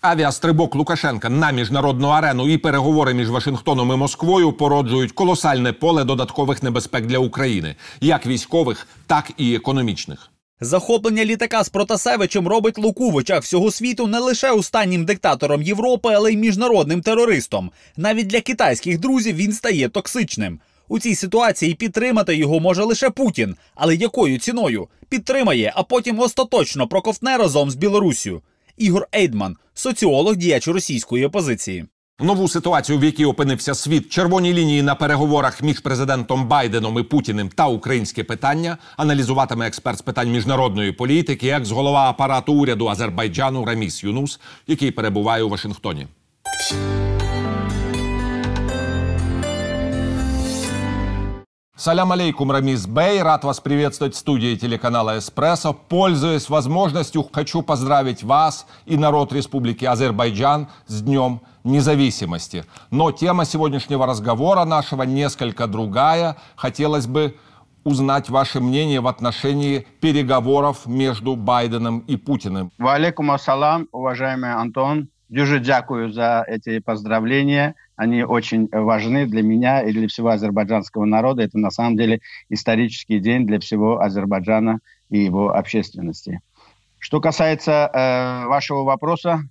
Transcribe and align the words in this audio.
Авіастрибок 0.00 0.74
Лукашенка 0.74 1.28
на 1.28 1.50
міжнародну 1.50 2.08
арену 2.08 2.48
і 2.48 2.58
переговори 2.58 3.14
між 3.14 3.30
Вашингтоном 3.30 3.92
і 3.92 3.96
Москвою 3.96 4.52
породжують 4.52 5.12
колосальне 5.12 5.72
поле 5.72 6.04
додаткових 6.04 6.62
небезпек 6.62 7.06
для 7.06 7.18
України, 7.18 7.74
як 8.00 8.26
військових, 8.26 8.86
так 9.06 9.30
і 9.36 9.54
економічних. 9.54 10.30
Захоплення 10.60 11.24
літака 11.24 11.64
з 11.64 11.68
Протасевичем 11.68 12.48
робить 12.48 12.78
Луку 12.78 13.10
в 13.10 13.16
очах 13.16 13.42
всього 13.42 13.70
світу 13.70 14.06
не 14.06 14.18
лише 14.18 14.50
останнім 14.50 15.04
диктатором 15.04 15.62
Європи, 15.62 16.12
але 16.14 16.32
й 16.32 16.36
міжнародним 16.36 17.00
терористом. 17.00 17.70
Навіть 17.96 18.26
для 18.26 18.40
китайських 18.40 19.00
друзів 19.00 19.36
він 19.36 19.52
стає 19.52 19.88
токсичним. 19.88 20.60
У 20.88 20.98
цій 20.98 21.14
ситуації 21.14 21.74
підтримати 21.74 22.36
його 22.36 22.60
може 22.60 22.82
лише 22.82 23.10
Путін, 23.10 23.56
але 23.74 23.94
якою 23.94 24.38
ціною 24.38 24.88
підтримає, 25.08 25.72
а 25.76 25.82
потім 25.82 26.20
остаточно 26.20 26.88
проковтне 26.88 27.36
разом 27.36 27.70
з 27.70 27.74
Білоруссю. 27.74 28.42
Ігор 28.76 29.06
Ейдман, 29.14 29.56
соціолог, 29.74 30.36
діяч 30.36 30.68
російської 30.68 31.24
опозиції. 31.24 31.86
Нову 32.22 32.48
ситуацію, 32.48 32.98
в 32.98 33.04
якій 33.04 33.24
опинився 33.24 33.74
світ, 33.74 34.08
червоні 34.08 34.54
лінії 34.54 34.82
на 34.82 34.94
переговорах 34.94 35.62
між 35.62 35.80
президентом 35.80 36.48
Байденом 36.48 36.98
і 36.98 37.02
Путіним 37.02 37.48
та 37.48 37.66
українське 37.66 38.24
питання 38.24 38.78
аналізуватиме 38.96 39.66
експерт 39.66 39.98
з 39.98 40.02
питань 40.02 40.30
міжнародної 40.30 40.92
політики, 40.92 41.48
екс-голова 41.48 42.10
апарату 42.10 42.52
уряду 42.52 42.88
Азербайджану 42.88 43.64
Раміс 43.64 44.04
Юнус, 44.04 44.40
який 44.66 44.90
перебуває 44.90 45.42
у 45.42 45.48
Вашингтоні. 45.48 46.06
Салям 51.80 52.12
алейкум, 52.12 52.52
Рамис 52.52 52.86
Бей. 52.86 53.22
Рад 53.22 53.42
вас 53.42 53.58
приветствовать 53.58 54.14
в 54.14 54.18
студии 54.18 54.54
телеканала 54.54 55.16
«Эспрессо». 55.16 55.72
Пользуясь 55.72 56.50
возможностью, 56.50 57.26
хочу 57.32 57.62
поздравить 57.62 58.22
вас 58.22 58.66
и 58.84 58.98
народ 58.98 59.32
Республики 59.32 59.86
Азербайджан 59.86 60.68
с 60.86 61.00
Днем 61.00 61.40
независимости. 61.64 62.66
Но 62.90 63.12
тема 63.12 63.46
сегодняшнего 63.46 64.04
разговора 64.06 64.66
нашего 64.66 65.04
несколько 65.04 65.66
другая. 65.66 66.36
Хотелось 66.54 67.06
бы 67.06 67.38
узнать 67.82 68.28
ваше 68.28 68.60
мнение 68.60 69.00
в 69.00 69.06
отношении 69.06 69.86
переговоров 70.02 70.84
между 70.84 71.34
Байденом 71.34 72.00
и 72.00 72.16
Путиным. 72.16 72.72
Валейкум 72.76 73.30
ассалам, 73.30 73.88
уважаемый 73.90 74.52
Антон. 74.52 75.08
Дуже 75.30 75.60
дякую 75.60 76.10
за 76.10 76.44
эти 76.48 76.80
поздравления. 76.80 77.76
Они 77.94 78.24
очень 78.24 78.68
важны 78.72 79.26
для 79.26 79.42
меня 79.42 79.80
и 79.80 79.92
для 79.92 80.08
всего 80.08 80.30
азербайджанского 80.30 81.04
народа. 81.04 81.44
Это 81.44 81.56
на 81.56 81.70
самом 81.70 81.96
деле 81.96 82.20
исторический 82.48 83.20
день 83.20 83.46
для 83.46 83.60
всего 83.60 84.00
Азербайджана 84.00 84.80
и 85.08 85.20
его 85.20 85.54
общественности. 85.54 86.40
Что 86.98 87.20
касается 87.20 87.88
э, 87.92 88.46
вашего 88.48 88.82
вопроса, 88.82 89.44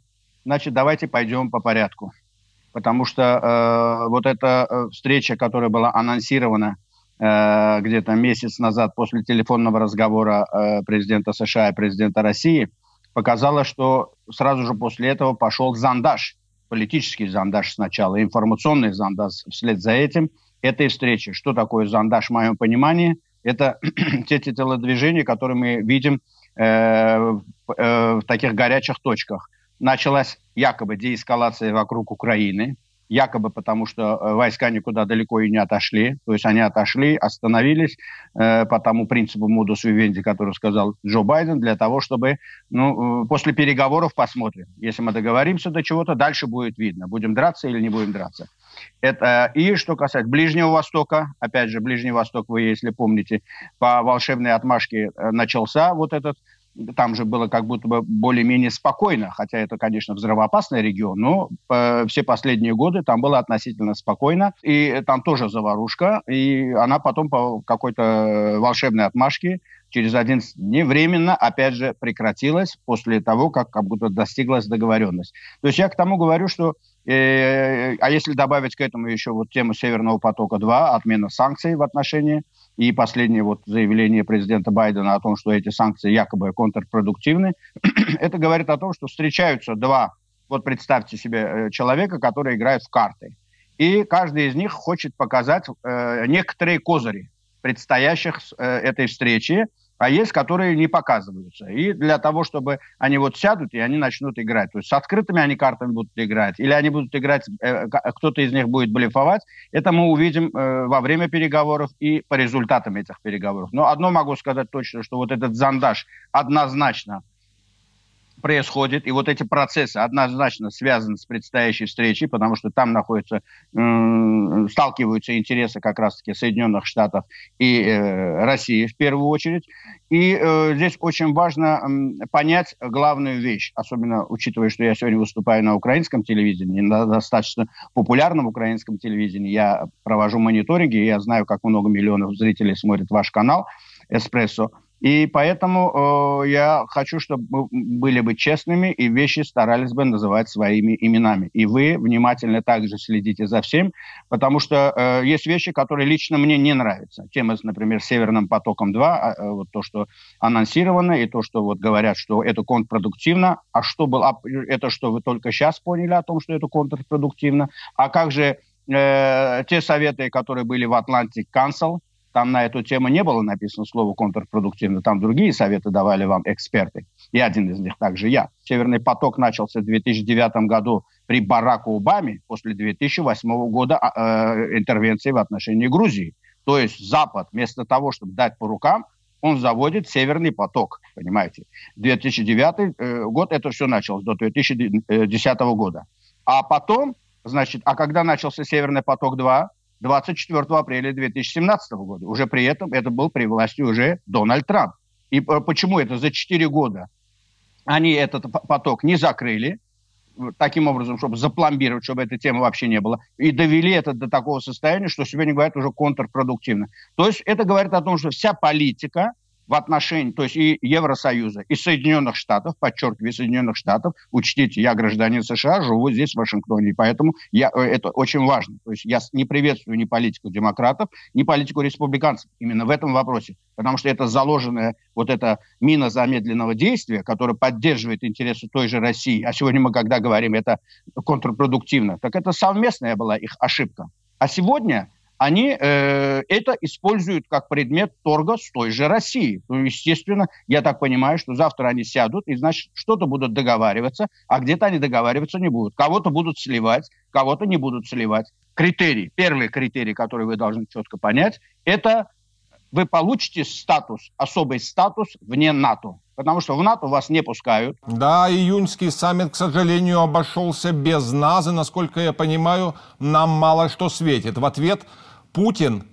значит, 0.44 0.74
давайте 0.74 1.08
пойдем 1.08 1.50
по 1.50 1.62
порядку. 1.62 2.12
Потому 2.74 3.06
что 3.06 3.22
э, 3.24 4.10
вот 4.10 4.26
эта 4.26 4.68
э, 4.70 4.90
встреча, 4.92 5.38
которая 5.38 5.70
была 5.70 5.96
анонсирована 5.96 6.76
э, 7.20 7.80
где-то 7.80 8.16
месяц 8.16 8.60
назад 8.60 8.96
после 8.96 9.24
телефонного 9.24 9.80
разговора 9.80 10.46
э, 10.52 10.84
президента 10.84 11.32
США 11.32 11.70
и 11.70 11.74
президента 11.74 12.22
России– 12.22 12.68
показало, 13.14 13.64
что 13.64 14.14
сразу 14.32 14.66
же 14.66 14.74
после 14.74 15.10
этого 15.10 15.34
пошел 15.34 15.76
зандаш, 15.76 16.38
политический 16.70 17.28
зандаш 17.28 17.74
сначала, 17.74 18.22
информационный 18.22 18.92
зандаш 18.92 19.44
вслед 19.50 19.82
за 19.82 19.92
этим 19.92 20.30
этой 20.62 20.88
встречи. 20.88 21.32
Что 21.34 21.54
такое 21.54 21.88
зандаш, 21.88 22.28
в 22.28 22.34
моем 22.34 22.58
понимании? 22.58 23.18
Это 23.44 23.80
те 24.28 24.40
телодвижения, 24.40 25.24
которые 25.24 25.58
мы 25.58 25.76
видим 25.78 26.22
э, 26.56 26.64
э, 26.66 28.14
в 28.16 28.22
таких 28.28 28.54
горячих 28.54 29.00
точках. 29.02 29.50
Началась 29.80 30.38
якобы 30.56 30.98
деэскалация 30.98 31.74
вокруг 31.74 32.12
Украины, 32.12 32.76
якобы 33.10 33.50
потому, 33.50 33.86
что 33.86 34.04
э, 34.04 34.34
войска 34.34 34.70
никуда 34.70 35.06
далеко 35.06 35.42
и 35.42 35.50
не 35.50 35.58
отошли. 35.58 36.18
То 36.26 36.34
есть 36.34 36.46
они 36.46 36.62
отошли, 36.62 37.16
остановились 37.16 37.98
э, 38.40 38.66
по 38.66 38.80
тому 38.80 39.08
принципу 39.08 39.50
модус 39.50 39.84
вивенди, 39.84 40.22
который 40.22 40.54
сказал 40.54 40.96
Джо 41.06 41.24
Байден, 41.24 41.60
для 41.60 41.76
того, 41.76 42.00
чтобы 42.00 42.38
ну, 42.70 43.24
э, 43.24 43.28
после 43.28 43.54
переговоров 43.54 44.14
посмотрим. 44.14 44.68
Если 44.78 45.02
мы 45.02 45.12
договоримся 45.12 45.72
до 45.72 45.84
чего-то, 45.84 46.16
дальше 46.16 46.48
будет 46.48 46.78
видно, 46.78 47.08
будем 47.08 47.34
драться 47.34 47.68
или 47.68 47.82
не 47.82 47.90
будем 47.90 48.12
драться. 48.12 48.48
Это, 49.02 49.52
и 49.56 49.76
что 49.76 49.96
касается 49.96 50.30
Ближнего 50.30 50.70
Востока, 50.70 51.34
опять 51.40 51.70
же, 51.70 51.80
Ближний 51.80 52.12
Восток, 52.12 52.46
вы, 52.48 52.62
если 52.62 52.92
помните, 52.92 53.42
по 53.80 54.04
волшебной 54.04 54.54
отмашке 54.54 55.10
э, 55.16 55.32
начался 55.32 55.94
вот 55.94 56.14
этот 56.14 56.38
там 56.96 57.16
же 57.16 57.26
было 57.26 57.48
как 57.48 57.66
будто 57.66 57.88
бы 57.88 58.02
более-менее 58.02 58.72
спокойно, 58.72 59.32
хотя 59.32 59.60
это, 59.60 59.78
конечно, 59.78 60.14
взрывоопасный 60.16 60.82
регион, 60.82 61.20
но 61.20 61.50
э, 61.70 62.06
все 62.08 62.24
последние 62.24 62.76
годы 62.76 63.04
там 63.04 63.22
было 63.22 63.40
относительно 63.40 63.94
спокойно, 63.94 64.54
и 64.62 65.02
там 65.06 65.22
тоже 65.22 65.50
заварушка, 65.50 66.22
и 66.28 66.72
она 66.72 67.00
потом 67.00 67.30
по 67.30 67.62
какой-то 67.62 68.58
волшебной 68.60 69.06
отмашке 69.06 69.60
через 69.90 70.14
11 70.14 70.56
дней 70.56 70.84
временно, 70.84 71.36
опять 71.36 71.74
же, 71.74 71.96
прекратилась 72.00 72.78
после 72.86 73.22
того, 73.22 73.50
как 73.50 73.72
как 73.72 73.86
будто 73.86 74.10
достиглась 74.10 74.68
договоренность. 74.68 75.34
То 75.62 75.68
есть 75.68 75.80
я 75.80 75.90
к 75.90 75.96
тому 75.96 76.18
говорю, 76.18 76.48
что 76.48 76.76
э, 77.06 77.96
а 77.98 78.10
если 78.10 78.34
добавить 78.34 78.76
к 78.76 78.82
этому 78.82 79.08
еще 79.08 79.32
вот 79.32 79.50
тему 79.50 79.74
Северного 79.74 80.20
потока-2, 80.20 80.90
отмена 80.90 81.30
санкций 81.30 81.76
в 81.76 81.82
отношении 81.82 82.44
и 82.80 82.94
последнее 82.94 83.44
вот 83.44 83.62
заявление 83.66 84.24
президента 84.24 84.72
Байдена 84.72 85.14
о 85.16 85.20
том, 85.20 85.36
что 85.36 85.52
эти 85.52 85.68
санкции 85.68 86.12
якобы 86.12 86.54
контрпродуктивны, 86.54 87.52
это 88.22 88.38
говорит 88.38 88.70
о 88.70 88.78
том, 88.78 88.94
что 88.94 89.08
встречаются 89.08 89.76
два, 89.76 90.14
вот 90.48 90.64
представьте 90.64 91.18
себе 91.18 91.40
э, 91.40 91.70
человека, 91.72 92.20
который 92.20 92.56
играет 92.56 92.82
в 92.82 92.90
карты. 92.90 93.36
И 93.78 94.06
каждый 94.06 94.48
из 94.48 94.56
них 94.56 94.72
хочет 94.72 95.14
показать 95.18 95.66
э, 95.68 96.26
некоторые 96.28 96.80
козыри 96.80 97.30
предстоящих 97.60 98.40
э, 98.58 98.64
этой 98.64 99.08
встречи, 99.08 99.66
а 100.00 100.10
есть, 100.10 100.32
которые 100.32 100.76
не 100.76 100.88
показываются. 100.88 101.68
И 101.68 101.94
для 101.94 102.18
того, 102.18 102.44
чтобы 102.44 102.80
они 102.98 103.18
вот 103.18 103.38
сядут, 103.38 103.74
и 103.74 103.80
они 103.80 103.98
начнут 103.98 104.40
играть. 104.40 104.72
То 104.72 104.80
есть 104.80 104.90
с 104.90 104.94
открытыми 104.94 105.42
они 105.42 105.56
картами 105.56 105.92
будут 105.92 106.12
играть, 106.16 106.56
или 106.58 106.72
они 106.72 106.90
будут 106.90 107.14
играть, 107.14 107.46
э, 107.62 107.88
кто-то 107.88 108.42
из 108.42 108.54
них 108.54 108.70
будет 108.70 108.92
блефовать, 108.92 109.42
это 109.72 109.92
мы 109.92 110.06
увидим 110.08 110.48
э, 110.48 110.88
во 110.88 111.02
время 111.02 111.28
переговоров 111.28 111.92
и 112.00 112.24
по 112.28 112.36
результатам 112.36 112.96
этих 112.96 113.22
переговоров. 113.22 113.70
Но 113.74 113.88
одно 113.88 114.10
могу 114.10 114.36
сказать 114.38 114.72
точно, 114.72 115.04
что 115.04 115.18
вот 115.18 115.32
этот 115.32 115.56
зандаж 115.56 116.08
однозначно 116.32 117.22
происходит, 118.42 119.08
и 119.08 119.12
вот 119.12 119.30
эти 119.30 119.44
процессы 119.44 119.98
однозначно 119.98 120.70
связаны 120.72 121.18
с 121.18 121.26
предстоящей 121.26 121.86
встречей, 121.86 122.28
потому 122.28 122.56
что 122.56 122.70
там 122.70 122.94
находятся, 122.94 123.42
э, 123.76 124.68
сталкиваются 124.70 125.38
интересы 125.38 125.80
как 125.80 126.00
раз-таки 126.00 126.34
Соединенных 126.34 126.86
Штатов 126.86 127.26
и 127.58 127.82
э, 127.82 128.44
России 128.44 128.88
в 128.88 128.96
первую 128.96 129.28
очередь. 129.28 129.68
И 130.10 130.38
э, 130.40 130.76
здесь 130.76 130.98
очень 131.00 131.34
важно 131.34 131.82
э, 131.82 132.26
понять 132.32 132.76
главную 132.82 133.40
вещь, 133.42 133.72
особенно 133.76 134.26
учитывая, 134.26 134.70
что 134.70 134.84
я 134.84 134.96
сегодня 134.96 135.20
выступаю 135.20 135.64
на 135.64 135.76
украинском 135.76 136.24
телевидении, 136.24 136.82
на 136.82 137.06
достаточно 137.06 137.68
популярном 137.94 138.48
украинском 138.48 138.98
телевидении. 138.98 139.52
Я 139.52 139.86
провожу 140.04 140.40
мониторинги, 140.40 140.98
я 140.98 141.20
знаю, 141.20 141.46
как 141.46 141.64
много 141.64 141.90
миллионов 141.90 142.36
зрителей 142.36 142.76
смотрят 142.76 143.10
ваш 143.12 143.32
канал 143.32 143.68
«Эспрессо». 144.10 144.72
И 145.00 145.28
поэтому 145.28 146.44
э, 146.44 146.50
я 146.50 146.86
хочу, 146.90 147.20
чтобы 147.20 147.46
мы 147.50 147.68
были 147.72 148.20
бы 148.20 148.36
честными 148.36 148.92
и 148.92 149.08
вещи 149.08 149.42
старались 149.42 149.94
бы 149.94 150.04
называть 150.04 150.50
своими 150.50 150.98
именами. 151.00 151.50
И 151.54 151.66
вы 151.66 151.98
внимательно 151.98 152.62
также 152.62 152.98
следите 152.98 153.48
за 153.48 153.62
всем, 153.62 153.94
потому 154.28 154.60
что 154.60 154.94
э, 154.96 155.26
есть 155.26 155.46
вещи, 155.46 155.72
которые 155.72 156.08
лично 156.08 156.38
мне 156.38 156.58
не 156.58 156.74
нравятся. 156.74 157.28
Тема, 157.32 157.56
например, 157.64 158.02
Северным 158.02 158.48
потоком-2, 158.48 159.02
а, 159.02 159.36
э, 159.38 159.50
вот 159.52 159.68
то, 159.72 159.82
что 159.82 160.08
анонсировано, 160.40 161.14
и 161.14 161.28
то, 161.28 161.42
что 161.42 161.64
вот 161.64 161.80
говорят, 161.80 162.18
что 162.18 162.44
это 162.44 162.64
контрпродуктивно. 162.64 163.62
А 163.72 163.82
что 163.82 164.08
было? 164.08 164.30
А 164.30 164.40
это 164.68 164.90
что 164.90 165.12
вы 165.12 165.22
только 165.22 165.52
сейчас 165.52 165.80
поняли 165.80 166.14
о 166.14 166.24
том, 166.24 166.40
что 166.42 166.54
это 166.54 166.68
контрпродуктивно? 166.68 167.70
А 167.96 168.10
как 168.10 168.32
же 168.32 168.58
э, 168.88 169.64
те 169.68 169.82
советы, 169.82 170.30
которые 170.30 170.66
были 170.66 170.86
в 170.86 170.94
Atlantic 170.94 171.46
Council, 171.56 172.00
там 172.32 172.52
на 172.52 172.66
эту 172.66 172.84
тему 172.84 173.08
не 173.08 173.24
было 173.24 173.42
написано 173.42 173.86
слово 173.86 174.14
контрпродуктивно, 174.14 175.02
там 175.02 175.20
другие 175.20 175.54
советы 175.54 175.90
давали 175.90 176.26
вам 176.26 176.44
эксперты. 176.46 177.06
И 177.32 177.40
один 177.40 177.70
из 177.72 177.80
них 177.80 177.98
также 177.98 178.30
я. 178.30 178.50
Северный 178.64 179.00
поток 179.00 179.38
начался 179.38 179.82
в 179.82 179.86
2009 179.86 180.68
году 180.68 181.06
при 181.26 181.42
Бараку 181.42 181.98
Обаме 181.98 182.42
после 182.48 182.74
2008 182.74 183.70
года 183.70 183.98
а, 183.98 184.56
э, 184.56 184.78
интервенции 184.78 185.32
в 185.32 185.38
отношении 185.38 185.88
Грузии. 185.88 186.36
То 186.66 186.78
есть 186.78 187.00
Запад 187.00 187.48
вместо 187.52 187.86
того, 187.86 188.12
чтобы 188.12 188.34
дать 188.34 188.58
по 188.58 188.68
рукам, 188.68 189.06
он 189.42 189.60
заводит 189.60 190.08
Северный 190.08 190.52
поток, 190.52 191.00
понимаете. 191.16 191.64
2009 191.96 192.96
э, 192.98 193.24
год 193.26 193.52
это 193.52 193.70
все 193.72 193.88
началось, 193.88 194.24
до 194.24 194.36
2010 194.36 195.60
года. 195.60 196.06
А 196.46 196.64
потом, 196.64 197.16
значит, 197.44 197.82
а 197.86 197.96
когда 197.96 198.24
начался 198.24 198.64
Северный 198.64 199.02
поток-2, 199.02 199.68
24 200.00 200.62
апреля 200.70 201.14
2017 201.14 201.92
года. 201.94 202.26
Уже 202.26 202.48
при 202.48 202.64
этом 202.64 202.94
это 202.94 203.10
был 203.10 203.30
при 203.30 203.46
власти 203.46 203.82
уже 203.82 204.20
Дональд 204.26 204.66
Трамп. 204.66 204.94
И 205.30 205.42
почему 205.42 206.00
это 206.00 206.18
за 206.18 206.32
4 206.32 206.68
года 206.70 207.08
они 207.86 208.12
этот 208.12 208.46
поток 208.68 209.04
не 209.04 209.16
закрыли, 209.16 209.80
таким 210.58 210.88
образом, 210.88 211.18
чтобы 211.18 211.38
запломбировать, 211.38 212.04
чтобы 212.04 212.24
этой 212.24 212.38
темы 212.38 212.62
вообще 212.62 212.88
не 212.88 213.02
было, 213.02 213.20
и 213.38 213.52
довели 213.52 213.92
это 213.92 214.14
до 214.14 214.30
такого 214.30 214.60
состояния, 214.60 215.08
что 215.08 215.26
сегодня 215.26 215.54
говорят 215.54 215.76
уже 215.76 215.92
контрпродуктивно. 215.92 216.88
То 217.16 217.28
есть 217.28 217.42
это 217.46 217.66
говорит 217.66 217.94
о 217.94 218.02
том, 218.02 218.18
что 218.18 218.30
вся 218.30 218.54
политика, 218.54 219.34
в 219.70 219.76
отношении, 219.76 220.32
то 220.32 220.44
есть 220.44 220.56
и 220.56 220.80
Евросоюза, 220.82 221.62
и 221.62 221.76
Соединенных 221.76 222.36
Штатов, 222.36 222.74
подчеркиваю, 222.80 223.32
Соединенных 223.32 223.78
Штатов, 223.78 224.14
учтите, 224.32 224.82
я 224.82 224.96
гражданин 224.96 225.44
США, 225.44 225.84
живу 225.84 226.12
здесь, 226.12 226.34
в 226.34 226.38
Вашингтоне, 226.38 226.90
и 226.90 226.94
поэтому 226.94 227.36
я, 227.52 227.70
э, 227.76 227.82
это 227.82 228.10
очень 228.10 228.44
важно. 228.46 228.80
То 228.84 228.92
есть 228.92 229.06
я 229.06 229.20
не 229.32 229.46
приветствую 229.46 229.96
ни 229.98 230.06
политику 230.06 230.50
демократов, 230.50 231.10
ни 231.36 231.44
политику 231.44 231.82
республиканцев 231.82 232.50
именно 232.60 232.86
в 232.86 232.90
этом 232.90 233.14
вопросе, 233.14 233.58
потому 233.76 233.98
что 233.98 234.10
это 234.10 234.26
заложенная 234.26 234.96
вот 235.14 235.30
эта 235.30 235.60
мина 235.80 236.10
замедленного 236.10 236.74
действия, 236.74 237.22
которая 237.22 237.56
поддерживает 237.56 238.24
интересы 238.24 238.68
той 238.70 238.88
же 238.88 239.00
России, 239.00 239.44
а 239.44 239.54
сегодня 239.54 239.80
мы 239.80 239.92
когда 239.92 240.20
говорим, 240.20 240.56
это 240.56 240.80
контрпродуктивно, 241.14 242.18
так 242.18 242.36
это 242.36 242.54
совместная 242.54 243.16
была 243.16 243.38
их 243.38 243.56
ошибка. 243.60 244.10
А 244.40 244.48
сегодня 244.48 245.12
они 245.40 245.70
э, 245.70 246.44
это 246.50 246.78
используют 246.82 247.46
как 247.50 247.70
предмет 247.70 248.14
торга 248.24 248.58
с 248.58 248.70
той 248.72 248.92
же 248.92 249.08
Россией. 249.08 249.62
Ну, 249.70 249.86
естественно, 249.86 250.48
я 250.68 250.82
так 250.82 251.00
понимаю, 251.00 251.38
что 251.38 251.56
завтра 251.56 251.88
они 251.88 252.04
сядут 252.04 252.46
и, 252.46 252.56
значит, 252.58 252.92
что-то 252.94 253.26
будут 253.26 253.54
договариваться, 253.54 254.28
а 254.48 254.60
где-то 254.60 254.88
они 254.88 255.00
договариваться 255.00 255.58
не 255.58 255.70
будут. 255.70 255.96
Кого-то 255.96 256.30
будут 256.30 256.60
сливать, 256.60 257.10
кого-то 257.32 257.66
не 257.66 257.78
будут 257.78 258.06
сливать. 258.06 258.52
Критерий, 258.74 259.32
первый 259.34 259.70
критерий, 259.70 260.14
который 260.14 260.46
вы 260.46 260.58
должны 260.58 260.86
четко 260.86 261.18
понять, 261.18 261.62
это 261.86 262.28
вы 262.92 263.06
получите 263.06 263.64
статус, 263.64 264.32
особый 264.36 264.80
статус 264.82 265.30
вне 265.40 265.72
НАТО. 265.72 266.16
Потому 266.36 266.62
что 266.62 266.76
в 266.76 266.84
НАТО 266.84 267.08
вас 267.08 267.30
не 267.30 267.44
пускают. 267.44 267.98
Да, 268.08 268.50
июньский 268.50 269.12
саммит, 269.12 269.52
к 269.52 269.56
сожалению, 269.56 270.22
обошелся 270.22 270.92
без 270.92 271.32
нас. 271.32 271.66
Насколько 271.66 272.22
я 272.22 272.34
понимаю, 272.34 272.96
нам 273.20 273.50
мало 273.50 273.90
что 273.90 274.10
светит. 274.10 274.58
В 274.58 274.66
ответ 274.66 275.06
Путин 275.54 276.04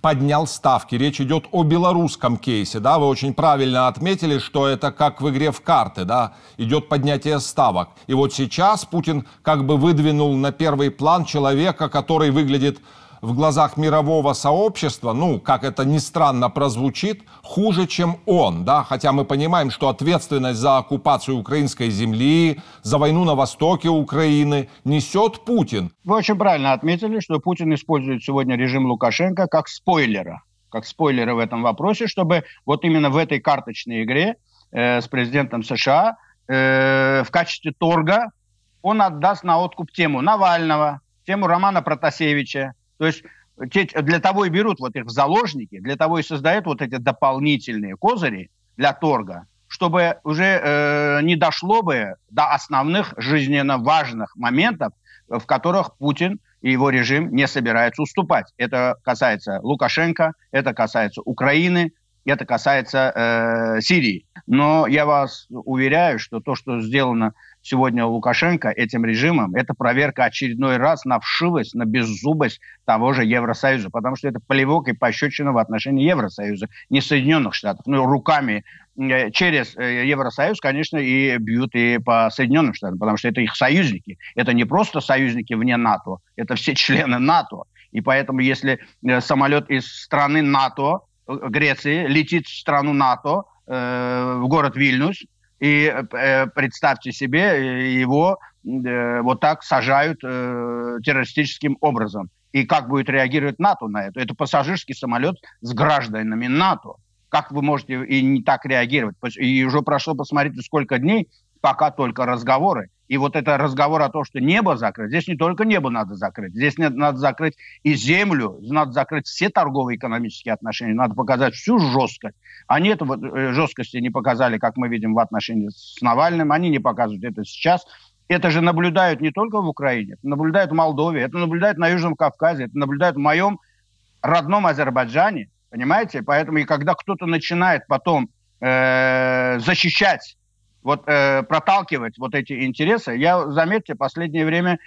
поднял 0.00 0.46
ставки. 0.46 0.96
Речь 0.96 1.20
идет 1.20 1.46
о 1.52 1.62
белорусском 1.62 2.36
кейсе, 2.36 2.80
да, 2.80 2.98
вы 2.98 3.06
очень 3.06 3.32
правильно 3.32 3.86
отметили, 3.86 4.38
что 4.38 4.66
это 4.66 4.90
как 4.90 5.22
в 5.22 5.30
игре 5.30 5.52
в 5.52 5.60
карты, 5.60 6.04
да, 6.04 6.34
идет 6.56 6.88
поднятие 6.88 7.38
ставок. 7.38 7.90
И 8.08 8.14
вот 8.14 8.34
сейчас 8.34 8.84
Путин 8.84 9.26
как 9.42 9.64
бы 9.64 9.76
выдвинул 9.76 10.36
на 10.36 10.50
первый 10.50 10.90
план 10.90 11.24
человека, 11.24 11.88
который 11.88 12.30
выглядит 12.30 12.80
в 13.22 13.34
глазах 13.34 13.76
мирового 13.76 14.32
сообщества, 14.34 15.12
ну, 15.12 15.38
как 15.38 15.62
это 15.64 15.84
ни 15.84 15.98
странно 15.98 16.50
прозвучит, 16.50 17.22
хуже, 17.42 17.86
чем 17.86 18.16
он, 18.26 18.64
да, 18.64 18.82
хотя 18.82 19.12
мы 19.12 19.24
понимаем, 19.24 19.70
что 19.70 19.88
ответственность 19.88 20.58
за 20.58 20.78
оккупацию 20.78 21.38
украинской 21.38 21.88
земли, 21.88 22.60
за 22.82 22.98
войну 22.98 23.24
на 23.24 23.34
востоке 23.34 23.88
Украины 23.88 24.68
несет 24.84 25.44
Путин. 25.44 25.92
Вы 26.04 26.16
очень 26.16 26.36
правильно 26.36 26.72
отметили, 26.72 27.20
что 27.20 27.38
Путин 27.38 27.72
использует 27.72 28.24
сегодня 28.24 28.56
режим 28.56 28.86
Лукашенко 28.86 29.46
как 29.46 29.68
спойлера, 29.68 30.42
как 30.68 30.84
спойлера 30.84 31.34
в 31.34 31.38
этом 31.38 31.62
вопросе, 31.62 32.08
чтобы 32.08 32.42
вот 32.66 32.84
именно 32.84 33.08
в 33.08 33.16
этой 33.16 33.38
карточной 33.40 34.02
игре 34.02 34.34
э, 34.72 35.00
с 35.00 35.06
президентом 35.06 35.62
США 35.62 36.16
э, 36.48 37.22
в 37.24 37.30
качестве 37.30 37.72
торга 37.72 38.32
он 38.82 39.00
отдаст 39.00 39.44
на 39.44 39.60
откуп 39.60 39.92
тему 39.92 40.22
Навального, 40.22 41.00
тему 41.24 41.46
Романа 41.46 41.82
Протасевича, 41.82 42.74
то 43.02 43.06
есть 43.06 43.24
для 43.58 44.20
того 44.20 44.44
и 44.44 44.48
берут 44.48 44.78
вот 44.78 44.94
их 44.94 45.06
в 45.06 45.10
заложники, 45.10 45.80
для 45.80 45.96
того 45.96 46.20
и 46.20 46.22
создают 46.22 46.66
вот 46.66 46.80
эти 46.82 46.98
дополнительные 46.98 47.96
козыри 47.96 48.48
для 48.76 48.92
торга, 48.92 49.46
чтобы 49.66 50.18
уже 50.22 50.60
э, 50.62 51.20
не 51.22 51.34
дошло 51.34 51.82
бы 51.82 52.14
до 52.30 52.52
основных 52.52 53.12
жизненно 53.16 53.78
важных 53.78 54.36
моментов, 54.36 54.92
в 55.28 55.44
которых 55.46 55.96
Путин 55.96 56.38
и 56.60 56.70
его 56.70 56.90
режим 56.90 57.34
не 57.34 57.48
собирается 57.48 58.02
уступать. 58.02 58.52
Это 58.56 58.94
касается 59.02 59.58
Лукашенко, 59.64 60.34
это 60.52 60.72
касается 60.72 61.22
Украины, 61.24 61.92
это 62.24 62.44
касается 62.44 63.12
э, 63.12 63.80
Сирии. 63.80 64.26
Но 64.46 64.86
я 64.86 65.06
вас 65.06 65.48
уверяю, 65.50 66.20
что 66.20 66.38
то, 66.38 66.54
что 66.54 66.80
сделано 66.80 67.32
сегодня 67.62 68.04
Лукашенко 68.04 68.68
этим 68.68 69.04
режимом, 69.04 69.54
это 69.54 69.72
проверка 69.74 70.24
очередной 70.24 70.76
раз 70.76 71.04
на 71.04 71.20
вшивость, 71.20 71.74
на 71.74 71.84
беззубость 71.84 72.60
того 72.84 73.12
же 73.12 73.24
Евросоюза, 73.24 73.88
потому 73.90 74.16
что 74.16 74.28
это 74.28 74.40
плевок 74.46 74.88
и 74.88 74.92
пощечина 74.92 75.52
в 75.52 75.58
отношении 75.58 76.08
Евросоюза, 76.08 76.68
не 76.90 77.00
Соединенных 77.00 77.54
Штатов. 77.54 77.86
Ну, 77.86 78.04
руками 78.04 78.64
э, 78.98 79.30
через 79.30 79.76
э, 79.76 80.06
Евросоюз, 80.06 80.60
конечно, 80.60 80.98
и 80.98 81.38
бьют 81.38 81.74
и 81.74 81.98
по 81.98 82.28
Соединенным 82.30 82.74
Штатам, 82.74 82.98
потому 82.98 83.16
что 83.16 83.28
это 83.28 83.40
их 83.40 83.54
союзники. 83.54 84.18
Это 84.34 84.52
не 84.52 84.64
просто 84.64 85.00
союзники 85.00 85.54
вне 85.54 85.76
НАТО, 85.76 86.16
это 86.36 86.56
все 86.56 86.74
члены 86.74 87.18
НАТО. 87.18 87.62
И 87.92 88.00
поэтому, 88.00 88.40
если 88.40 88.80
э, 89.06 89.20
самолет 89.20 89.70
из 89.70 89.86
страны 89.86 90.42
НАТО, 90.42 91.00
Греции, 91.28 92.08
летит 92.08 92.46
в 92.46 92.58
страну 92.58 92.92
НАТО, 92.92 93.44
в 93.64 94.42
город 94.48 94.76
Вильнюс, 94.76 95.22
и 95.62 95.84
э, 95.84 96.46
представьте 96.48 97.12
себе, 97.12 97.38
э, 97.38 97.92
его 97.92 98.40
э, 98.64 99.20
вот 99.20 99.38
так 99.38 99.62
сажают 99.62 100.18
э, 100.24 100.98
террористическим 101.04 101.78
образом. 101.80 102.30
И 102.50 102.66
как 102.66 102.88
будет 102.88 103.08
реагировать 103.08 103.60
НАТО 103.60 103.86
на 103.86 104.06
это? 104.08 104.18
Это 104.18 104.34
пассажирский 104.34 104.96
самолет 104.96 105.36
с 105.60 105.72
гражданами 105.72 106.48
НАТО. 106.48 106.94
Как 107.28 107.52
вы 107.52 107.62
можете 107.62 108.04
и 108.04 108.22
не 108.22 108.42
так 108.42 108.66
реагировать? 108.66 109.14
И 109.36 109.64
уже 109.64 109.82
прошло, 109.82 110.16
посмотрите, 110.16 110.60
сколько 110.62 110.98
дней, 110.98 111.28
пока 111.60 111.92
только 111.92 112.26
разговоры. 112.26 112.90
И 113.08 113.18
вот 113.18 113.36
это 113.36 113.58
разговор 113.58 114.00
о 114.02 114.08
том, 114.08 114.24
что 114.24 114.40
небо 114.40 114.76
закрыть, 114.76 115.08
здесь 115.08 115.28
не 115.28 115.36
только 115.36 115.64
небо 115.64 115.90
надо 115.90 116.14
закрыть, 116.14 116.54
здесь 116.54 116.78
надо 116.78 117.18
закрыть 117.18 117.56
и 117.82 117.94
землю, 117.94 118.58
надо 118.62 118.92
закрыть 118.92 119.26
все 119.26 119.50
торговые 119.50 119.98
экономические 119.98 120.54
отношения, 120.54 120.94
надо 120.94 121.14
показать 121.14 121.54
всю 121.54 121.78
жесткость. 121.78 122.36
Они 122.66 122.90
эту 122.90 123.04
вот 123.04 123.22
э, 123.22 123.52
жесткости 123.52 123.96
не 123.98 124.10
показали, 124.10 124.58
как 124.58 124.76
мы 124.76 124.88
видим 124.88 125.14
в 125.14 125.18
отношении 125.18 125.68
с 125.68 126.00
Навальным, 126.00 126.52
они 126.52 126.70
не 126.70 126.78
показывают 126.78 127.24
это 127.24 127.44
сейчас. 127.44 127.84
Это 128.28 128.50
же 128.50 128.60
наблюдают 128.60 129.20
не 129.20 129.30
только 129.30 129.60
в 129.60 129.68
Украине, 129.68 130.14
это 130.14 130.26
наблюдают 130.26 130.70
в 130.70 130.74
Молдове, 130.74 131.22
это 131.22 131.36
наблюдают 131.36 131.76
на 131.76 131.88
Южном 131.88 132.16
Кавказе, 132.16 132.64
это 132.64 132.78
наблюдают 132.78 133.16
в 133.16 133.20
моем 133.20 133.58
родном 134.22 134.66
Азербайджане, 134.66 135.50
понимаете? 135.70 136.22
Поэтому 136.22 136.58
и 136.58 136.64
когда 136.64 136.94
кто-то 136.94 137.26
начинает 137.26 137.86
потом 137.88 138.30
э, 138.60 139.58
защищать 139.58 140.36
вот 140.82 141.04
э, 141.06 141.42
проталкивать 141.42 142.18
вот 142.18 142.34
эти 142.34 142.64
интересы. 142.64 143.12
Я, 143.12 143.50
заметьте, 143.50 143.94
последнее 143.94 144.44
время 144.44 144.78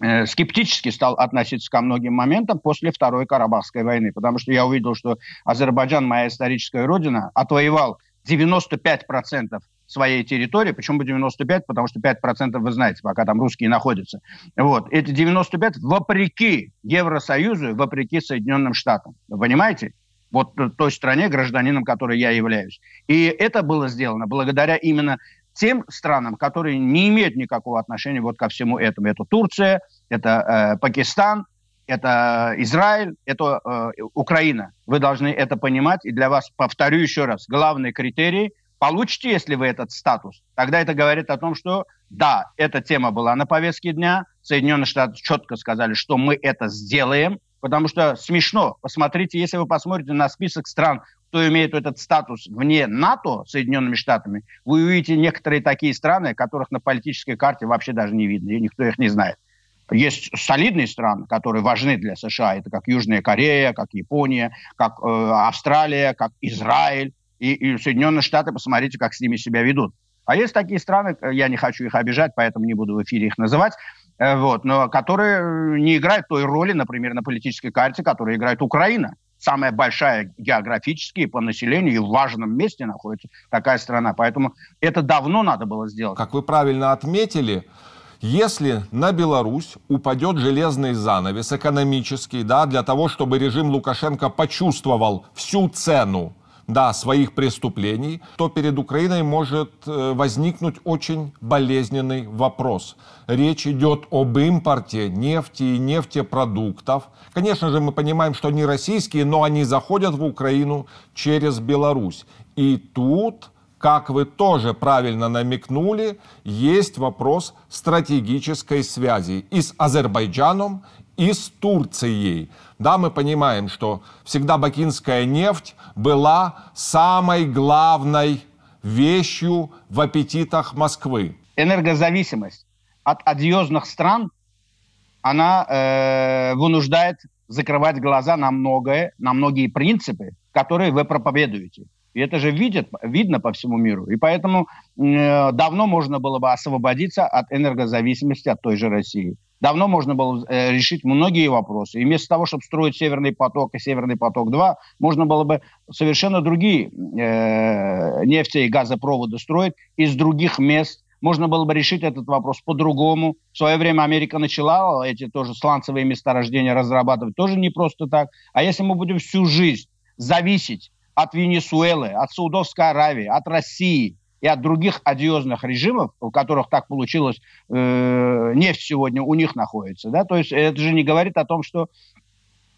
э, 0.00 0.26
скептически 0.26 0.90
стал 0.90 1.14
относиться 1.14 1.70
ко 1.70 1.80
многим 1.80 2.14
моментам 2.14 2.58
после 2.58 2.92
Второй 2.92 3.26
Карабахской 3.26 3.82
войны, 3.82 4.12
потому 4.12 4.38
что 4.38 4.52
я 4.52 4.66
увидел, 4.66 4.94
что 4.94 5.18
Азербайджан, 5.44 6.06
моя 6.06 6.28
историческая 6.28 6.84
родина, 6.84 7.30
отвоевал 7.34 7.98
95% 8.28 9.60
своей 9.86 10.24
территории, 10.24 10.72
почему 10.72 11.02
95? 11.04 11.66
Потому 11.66 11.86
что 11.86 12.00
5% 12.00 12.58
вы 12.58 12.72
знаете, 12.72 13.00
пока 13.02 13.24
там 13.24 13.40
русские 13.40 13.68
находятся. 13.68 14.20
Вот. 14.56 14.88
Эти 14.90 15.12
95 15.12 15.78
вопреки 15.78 16.72
Евросоюзу, 16.82 17.76
вопреки 17.76 18.20
Соединенным 18.20 18.74
Штатам. 18.74 19.14
Вы 19.28 19.38
понимаете? 19.38 19.92
вот 20.30 20.54
той 20.76 20.90
стране, 20.90 21.28
гражданином 21.28 21.84
которой 21.84 22.18
я 22.18 22.30
являюсь. 22.30 22.80
И 23.06 23.24
это 23.24 23.62
было 23.62 23.88
сделано 23.88 24.26
благодаря 24.26 24.76
именно 24.76 25.18
тем 25.56 25.84
странам, 25.88 26.36
которые 26.36 26.78
не 26.78 27.08
имеют 27.08 27.36
никакого 27.36 27.80
отношения 27.80 28.20
вот 28.20 28.36
ко 28.36 28.48
всему 28.48 28.78
этому. 28.78 29.08
Это 29.08 29.24
Турция, 29.24 29.80
это 30.08 30.74
э, 30.74 30.78
Пакистан, 30.78 31.46
это 31.86 32.54
Израиль, 32.58 33.14
это 33.24 33.60
э, 33.64 34.02
Украина. 34.14 34.72
Вы 34.86 34.98
должны 34.98 35.28
это 35.28 35.56
понимать. 35.56 36.04
И 36.04 36.12
для 36.12 36.28
вас, 36.28 36.50
повторю 36.56 36.98
еще 36.98 37.24
раз, 37.24 37.46
главный 37.48 37.92
критерий– 37.92 38.52
получите, 38.78 39.30
если 39.30 39.54
вы 39.54 39.66
этот 39.66 39.90
статус, 39.90 40.42
тогда 40.54 40.80
это 40.80 40.94
говорит 40.94 41.30
о 41.30 41.36
том, 41.36 41.54
что 41.54 41.86
да, 42.10 42.50
эта 42.56 42.80
тема 42.80 43.10
была 43.10 43.34
на 43.34 43.46
повестке 43.46 43.92
дня, 43.92 44.24
Соединенные 44.42 44.86
Штаты 44.86 45.14
четко 45.16 45.56
сказали, 45.56 45.94
что 45.94 46.16
мы 46.16 46.38
это 46.40 46.68
сделаем, 46.68 47.40
потому 47.66 47.88
что 47.88 48.14
смешно. 48.14 48.76
Посмотрите, 48.80 49.40
если 49.40 49.56
вы 49.56 49.66
посмотрите 49.66 50.12
на 50.12 50.28
список 50.28 50.68
стран, 50.68 51.02
кто 51.30 51.48
имеет 51.48 51.74
этот 51.74 51.98
статус 51.98 52.46
вне 52.46 52.86
НАТО, 52.86 53.42
Соединенными 53.44 53.96
Штатами, 53.96 54.44
вы 54.64 54.84
увидите 54.84 55.16
некоторые 55.16 55.60
такие 55.60 55.92
страны, 55.92 56.32
которых 56.32 56.70
на 56.70 56.78
политической 56.78 57.36
карте 57.36 57.66
вообще 57.66 57.92
даже 57.92 58.14
не 58.14 58.28
видно, 58.28 58.50
и 58.52 58.60
никто 58.60 58.84
их 58.84 58.98
не 58.98 59.08
знает. 59.08 59.34
Есть 59.90 60.30
солидные 60.36 60.86
страны, 60.86 61.26
которые 61.26 61.64
важны 61.64 61.96
для 61.96 62.14
США. 62.14 62.54
Это 62.54 62.70
как 62.70 62.86
Южная 62.86 63.20
Корея, 63.20 63.72
как 63.72 63.88
Япония, 63.90 64.54
как 64.76 65.00
э, 65.02 65.04
Австралия, 65.04 66.14
как 66.14 66.30
Израиль 66.40 67.14
и, 67.40 67.52
и 67.52 67.78
Соединенные 67.78 68.22
Штаты. 68.22 68.52
Посмотрите, 68.52 68.96
как 68.96 69.12
с 69.12 69.20
ними 69.20 69.34
себя 69.36 69.62
ведут. 69.62 69.92
А 70.24 70.36
есть 70.36 70.54
такие 70.54 70.78
страны, 70.78 71.16
я 71.32 71.48
не 71.48 71.56
хочу 71.56 71.84
их 71.84 71.96
обижать, 71.96 72.32
поэтому 72.36 72.64
не 72.64 72.74
буду 72.74 72.94
в 72.94 73.02
эфире 73.02 73.26
их 73.26 73.38
называть, 73.38 73.74
Э, 73.74 74.05
вот, 74.18 74.64
но 74.64 74.88
которые 74.88 75.80
не 75.80 75.96
играют 75.96 76.28
той 76.28 76.44
роли, 76.44 76.72
например, 76.72 77.14
на 77.14 77.22
политической 77.22 77.70
карте, 77.70 78.02
которую 78.02 78.36
играет 78.36 78.62
Украина. 78.62 79.14
Самая 79.38 79.70
большая 79.70 80.32
географически 80.38 81.26
по 81.26 81.40
населению 81.42 81.94
и 81.94 81.98
в 81.98 82.08
важном 82.08 82.56
месте 82.56 82.86
находится 82.86 83.28
такая 83.50 83.76
страна. 83.76 84.14
Поэтому 84.14 84.54
это 84.80 85.02
давно 85.02 85.42
надо 85.42 85.66
было 85.66 85.88
сделать. 85.88 86.16
Как 86.16 86.32
вы 86.32 86.42
правильно 86.42 86.92
отметили, 86.92 87.66
Если 88.20 88.82
на 88.92 89.12
Беларусь 89.12 89.74
упадет 89.88 90.38
железный 90.38 90.94
занавес 90.94 91.52
экономический, 91.52 92.42
да, 92.42 92.66
для 92.66 92.82
того, 92.82 93.08
чтобы 93.08 93.38
режим 93.38 93.70
Лукашенко 93.70 94.30
почувствовал 94.30 95.26
всю 95.34 95.68
цену 95.68 96.34
да, 96.66 96.92
своих 96.92 97.32
преступлений, 97.32 98.20
то 98.36 98.48
перед 98.48 98.78
Украиной 98.78 99.22
может 99.22 99.72
э, 99.86 100.12
возникнуть 100.14 100.76
очень 100.84 101.32
болезненный 101.40 102.26
вопрос. 102.26 102.96
Речь 103.26 103.66
идет 103.66 104.06
об 104.10 104.36
импорте 104.38 105.08
нефти 105.08 105.62
и 105.62 105.78
нефтепродуктов. 105.78 107.08
Конечно 107.32 107.70
же, 107.70 107.80
мы 107.80 107.92
понимаем, 107.92 108.34
что 108.34 108.48
они 108.48 108.64
российские, 108.64 109.24
но 109.24 109.42
они 109.42 109.64
заходят 109.64 110.14
в 110.14 110.24
Украину 110.24 110.86
через 111.14 111.60
Беларусь. 111.60 112.26
И 112.56 112.76
тут 112.76 113.50
как 113.78 114.08
вы 114.08 114.24
тоже 114.24 114.72
правильно 114.72 115.28
намекнули, 115.28 116.18
есть 116.44 116.96
вопрос 116.98 117.54
стратегической 117.68 118.82
связи 118.82 119.46
и 119.50 119.60
с 119.60 119.74
Азербайджаном, 119.76 120.82
и 121.16 121.32
с 121.32 121.48
Турцией. 121.48 122.50
Да, 122.78 122.98
мы 122.98 123.10
понимаем, 123.10 123.68
что 123.68 124.02
всегда 124.24 124.58
бакинская 124.58 125.24
нефть 125.24 125.74
была 125.94 126.70
самой 126.74 127.46
главной 127.46 128.42
вещью 128.82 129.70
в 129.88 130.00
аппетитах 130.00 130.74
Москвы. 130.74 131.36
Энергозависимость 131.56 132.66
от 133.02 133.20
одиозных 133.24 133.86
стран, 133.86 134.30
она 135.22 135.66
э, 135.68 136.54
вынуждает 136.54 137.16
закрывать 137.48 138.00
глаза 138.00 138.36
на 138.36 138.50
многое, 138.50 139.12
на 139.18 139.32
многие 139.32 139.68
принципы, 139.68 140.30
которые 140.52 140.92
вы 140.92 141.04
проповедуете. 141.04 141.86
И 142.14 142.20
это 142.20 142.38
же 142.38 142.50
видят, 142.50 142.88
видно 143.02 143.40
по 143.40 143.52
всему 143.52 143.76
миру. 143.76 144.06
И 144.06 144.16
поэтому 144.16 144.68
э, 144.98 145.52
давно 145.52 145.86
можно 145.86 146.18
было 146.18 146.38
бы 146.38 146.50
освободиться 146.52 147.26
от 147.26 147.52
энергозависимости 147.52 148.48
от 148.48 148.60
той 148.62 148.76
же 148.76 148.88
России. 148.88 149.36
Давно 149.60 149.88
можно 149.88 150.14
было 150.14 150.44
э, 150.48 150.72
решить 150.72 151.02
многие 151.04 151.48
вопросы. 151.48 152.00
И 152.00 152.04
вместо 152.04 152.28
того, 152.28 152.46
чтобы 152.46 152.62
строить 152.62 152.96
Северный 152.96 153.32
поток 153.32 153.74
и 153.74 153.78
Северный 153.78 154.16
поток-2, 154.16 154.74
можно 154.98 155.26
было 155.26 155.44
бы 155.44 155.62
совершенно 155.90 156.42
другие 156.42 156.88
э, 156.88 158.24
нефти 158.24 158.58
и 158.58 158.68
газопроводы 158.68 159.38
строить 159.38 159.72
из 159.96 160.14
других 160.14 160.58
мест. 160.58 161.04
Можно 161.22 161.48
было 161.48 161.64
бы 161.64 161.72
решить 161.72 162.02
этот 162.02 162.26
вопрос 162.26 162.60
по-другому. 162.60 163.36
В 163.52 163.56
свое 163.56 163.78
время 163.78 164.02
Америка 164.02 164.38
начала 164.38 165.02
эти 165.06 165.28
тоже 165.28 165.54
сланцевые 165.54 166.04
месторождения 166.04 166.74
разрабатывать 166.74 167.34
тоже 167.34 167.58
не 167.58 167.70
просто 167.70 168.06
так. 168.06 168.28
А 168.52 168.62
если 168.62 168.82
мы 168.82 168.94
будем 168.94 169.18
всю 169.18 169.46
жизнь 169.46 169.88
зависеть 170.18 170.92
от 171.14 171.32
Венесуэлы, 171.32 172.08
от 172.08 172.30
Саудовской 172.30 172.90
Аравии, 172.90 173.24
от 173.26 173.48
России 173.48 174.16
и 174.40 174.46
от 174.46 174.60
других 174.60 175.00
одиозных 175.04 175.64
режимов, 175.64 176.12
у 176.20 176.30
которых 176.30 176.68
так 176.68 176.88
получилось, 176.88 177.40
э, 177.68 178.52
нефть 178.54 178.80
сегодня 178.80 179.22
у 179.22 179.34
них 179.34 179.56
находится. 179.56 180.10
Да? 180.10 180.24
То 180.24 180.36
есть 180.36 180.52
это 180.52 180.78
же 180.80 180.92
не 180.92 181.04
говорит 181.04 181.36
о 181.36 181.44
том, 181.44 181.62
что 181.62 181.88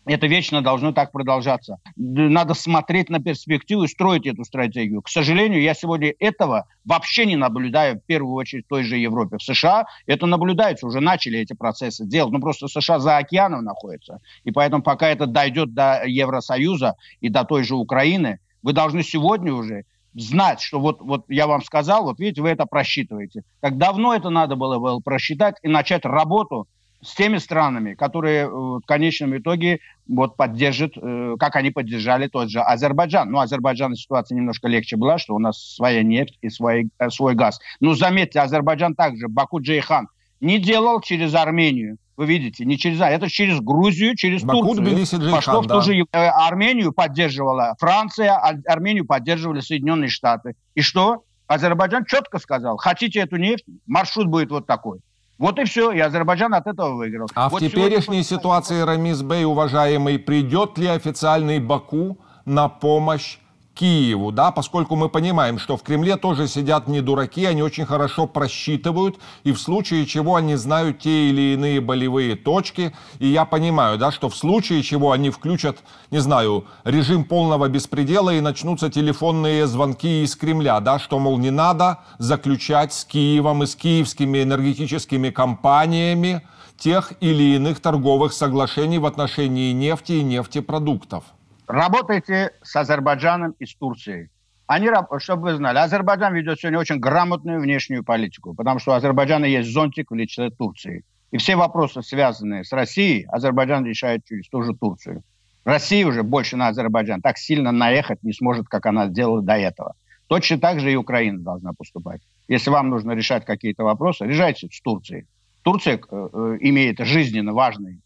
это 0.08 0.26
вечно 0.26 0.62
должно 0.62 0.92
так 0.92 1.12
продолжаться. 1.12 1.78
Надо 1.96 2.54
смотреть 2.54 3.10
на 3.10 3.20
перспективу 3.20 3.82
и 3.82 3.88
строить 3.88 4.26
эту 4.26 4.44
стратегию. 4.44 5.02
К 5.02 5.08
сожалению, 5.08 5.60
я 5.60 5.74
сегодня 5.74 6.14
этого 6.18 6.66
вообще 6.84 7.26
не 7.26 7.36
наблюдаю, 7.36 7.96
в 7.96 8.04
первую 8.06 8.34
очередь, 8.34 8.64
в 8.64 8.68
той 8.68 8.84
же 8.84 8.96
Европе. 8.96 9.36
В 9.36 9.42
США 9.42 9.86
это 10.06 10.26
наблюдается, 10.26 10.86
уже 10.86 11.00
начали 11.00 11.38
эти 11.38 11.52
процессы 11.52 12.06
делать. 12.06 12.32
Ну, 12.32 12.40
просто 12.40 12.68
США 12.68 12.98
за 13.00 13.18
океаном 13.18 13.64
находится. 13.64 14.20
И 14.44 14.50
поэтому 14.50 14.82
пока 14.82 15.08
это 15.08 15.26
дойдет 15.26 15.74
до 15.74 16.02
Евросоюза 16.06 16.96
и 17.20 17.28
до 17.28 17.44
той 17.44 17.62
же 17.62 17.74
Украины, 17.74 18.40
вы 18.62 18.72
должны 18.72 19.02
сегодня 19.02 19.52
уже 19.52 19.84
знать, 20.14 20.60
что 20.60 20.80
вот, 20.80 21.00
вот 21.00 21.24
я 21.28 21.46
вам 21.46 21.62
сказал, 21.62 22.04
вот 22.04 22.18
видите, 22.18 22.42
вы 22.42 22.50
это 22.50 22.66
просчитываете. 22.66 23.42
Как 23.60 23.78
давно 23.78 24.14
это 24.14 24.30
надо 24.30 24.56
было, 24.56 24.78
было 24.78 25.00
просчитать 25.00 25.56
и 25.62 25.68
начать 25.68 26.04
работу 26.04 26.66
с 27.00 27.14
теми 27.14 27.38
странами, 27.38 27.94
которые 27.94 28.44
э, 28.44 28.48
в 28.48 28.82
конечном 28.84 29.36
итоге 29.38 29.80
вот 30.08 30.36
поддержат, 30.36 30.92
э, 30.96 31.36
как 31.38 31.56
они 31.56 31.70
поддержали 31.70 32.26
тот 32.26 32.50
же 32.50 32.60
Азербайджан. 32.60 33.30
Ну, 33.30 33.38
Азербайджан 33.38 33.94
ситуация 33.94 34.36
немножко 34.36 34.66
легче 34.68 34.96
была, 34.96 35.18
что 35.18 35.34
у 35.34 35.38
нас 35.38 35.74
своя 35.76 36.02
нефть 36.02 36.38
и 36.42 36.48
свой, 36.48 36.90
э, 36.98 37.10
свой 37.10 37.34
газ. 37.34 37.60
Но 37.80 37.94
заметьте, 37.94 38.40
Азербайджан 38.40 38.94
также, 38.94 39.28
Баку 39.28 39.60
Джейхан, 39.60 40.08
не 40.40 40.58
делал 40.58 41.00
через 41.00 41.34
Армению. 41.34 41.98
Вы 42.18 42.26
видите, 42.26 42.64
не 42.64 42.76
через 42.76 43.00
а 43.00 43.08
это 43.08 43.30
через 43.30 43.60
Грузию, 43.60 44.16
через 44.16 44.42
Баку, 44.42 44.62
Турцию. 44.62 44.86
Тбилиси, 44.86 45.14
Джейхан, 45.14 45.34
Пошло 45.36 45.62
да. 45.62 45.74
в 45.76 45.78
ту 45.78 45.82
же 45.82 46.04
Армению 46.10 46.92
поддерживала 46.92 47.76
Франция, 47.78 48.32
а 48.32 48.54
Армению 48.66 49.06
поддерживали 49.06 49.60
Соединенные 49.60 50.08
Штаты. 50.08 50.56
И 50.74 50.80
что? 50.80 51.22
Азербайджан 51.46 52.04
четко 52.06 52.40
сказал, 52.40 52.76
хотите 52.76 53.20
эту 53.20 53.36
нефть, 53.36 53.64
маршрут 53.86 54.26
будет 54.26 54.50
вот 54.50 54.66
такой. 54.66 54.98
Вот 55.38 55.60
и 55.60 55.64
все, 55.64 55.92
и 55.92 56.00
Азербайджан 56.00 56.52
от 56.54 56.66
этого 56.66 56.96
выиграл. 56.96 57.28
А 57.36 57.48
вот 57.48 57.62
в 57.62 57.64
теперешней 57.64 58.24
сегодня... 58.24 58.24
ситуации, 58.24 58.80
Рамис 58.80 59.22
Бей, 59.22 59.44
уважаемый, 59.44 60.18
придет 60.18 60.76
ли 60.76 60.88
официальный 60.88 61.60
Баку 61.60 62.18
на 62.44 62.68
помощь 62.68 63.38
Киеву, 63.78 64.32
да, 64.32 64.50
поскольку 64.50 64.96
мы 64.96 65.08
понимаем, 65.08 65.60
что 65.60 65.76
в 65.76 65.84
Кремле 65.84 66.16
тоже 66.16 66.48
сидят 66.48 66.88
не 66.88 67.00
дураки, 67.00 67.44
они 67.44 67.62
очень 67.62 67.86
хорошо 67.86 68.26
просчитывают, 68.26 69.20
и 69.44 69.52
в 69.52 69.58
случае 69.60 70.04
чего 70.04 70.34
они 70.34 70.56
знают 70.56 70.98
те 70.98 71.30
или 71.30 71.54
иные 71.54 71.80
болевые 71.80 72.34
точки, 72.34 72.92
и 73.20 73.28
я 73.28 73.44
понимаю, 73.44 73.96
да, 73.96 74.10
что 74.10 74.28
в 74.28 74.36
случае 74.36 74.82
чего 74.82 75.12
они 75.12 75.30
включат, 75.30 75.78
не 76.10 76.18
знаю, 76.18 76.64
режим 76.82 77.22
полного 77.22 77.68
беспредела 77.68 78.30
и 78.30 78.40
начнутся 78.40 78.90
телефонные 78.90 79.68
звонки 79.68 80.24
из 80.24 80.34
Кремля, 80.34 80.80
да, 80.80 80.98
что, 80.98 81.20
мол, 81.20 81.38
не 81.38 81.52
надо 81.52 82.00
заключать 82.18 82.92
с 82.92 83.04
Киевом 83.04 83.62
и 83.62 83.66
с 83.66 83.76
киевскими 83.76 84.42
энергетическими 84.42 85.30
компаниями 85.30 86.42
тех 86.76 87.12
или 87.20 87.54
иных 87.54 87.78
торговых 87.78 88.32
соглашений 88.32 88.98
в 88.98 89.06
отношении 89.06 89.70
нефти 89.70 90.12
и 90.12 90.24
нефтепродуктов. 90.24 91.22
Работайте 91.68 92.52
с 92.62 92.74
Азербайджаном 92.76 93.54
и 93.58 93.66
с 93.66 93.74
Турцией. 93.74 94.30
Они, 94.66 94.88
чтобы 95.18 95.42
вы 95.42 95.54
знали, 95.54 95.76
Азербайджан 95.76 96.34
ведет 96.34 96.58
сегодня 96.58 96.78
очень 96.78 96.98
грамотную 96.98 97.60
внешнюю 97.60 98.02
политику, 98.02 98.54
потому 98.54 98.78
что 98.78 98.92
у 98.92 98.94
Азербайджана 98.94 99.44
есть 99.44 99.70
зонтик 99.70 100.10
в 100.10 100.14
лице 100.14 100.48
Турции. 100.48 101.04
И 101.30 101.36
все 101.36 101.56
вопросы, 101.56 102.00
связанные 102.02 102.64
с 102.64 102.72
Россией, 102.72 103.26
Азербайджан 103.30 103.84
решает 103.84 104.24
через 104.24 104.48
ту 104.48 104.62
же 104.62 104.72
Турцию. 104.72 105.22
Россия 105.64 106.06
уже 106.06 106.22
больше 106.22 106.56
на 106.56 106.68
Азербайджан 106.68 107.20
так 107.20 107.36
сильно 107.36 107.70
наехать 107.70 108.22
не 108.22 108.32
сможет, 108.32 108.66
как 108.68 108.86
она 108.86 109.08
сделала 109.08 109.42
до 109.42 109.58
этого. 109.58 109.94
Точно 110.26 110.58
так 110.58 110.80
же 110.80 110.90
и 110.90 110.96
Украина 110.96 111.38
должна 111.38 111.74
поступать. 111.74 112.22
Если 112.48 112.70
вам 112.70 112.88
нужно 112.88 113.12
решать 113.12 113.44
какие-то 113.44 113.84
вопросы, 113.84 114.24
решайте 114.24 114.68
с 114.72 114.80
Турцией. 114.80 115.26
Турция 115.62 115.96
э, 115.98 116.28
э, 116.32 116.56
имеет 116.60 116.98
жизненно 117.00 117.52
важные 117.52 117.98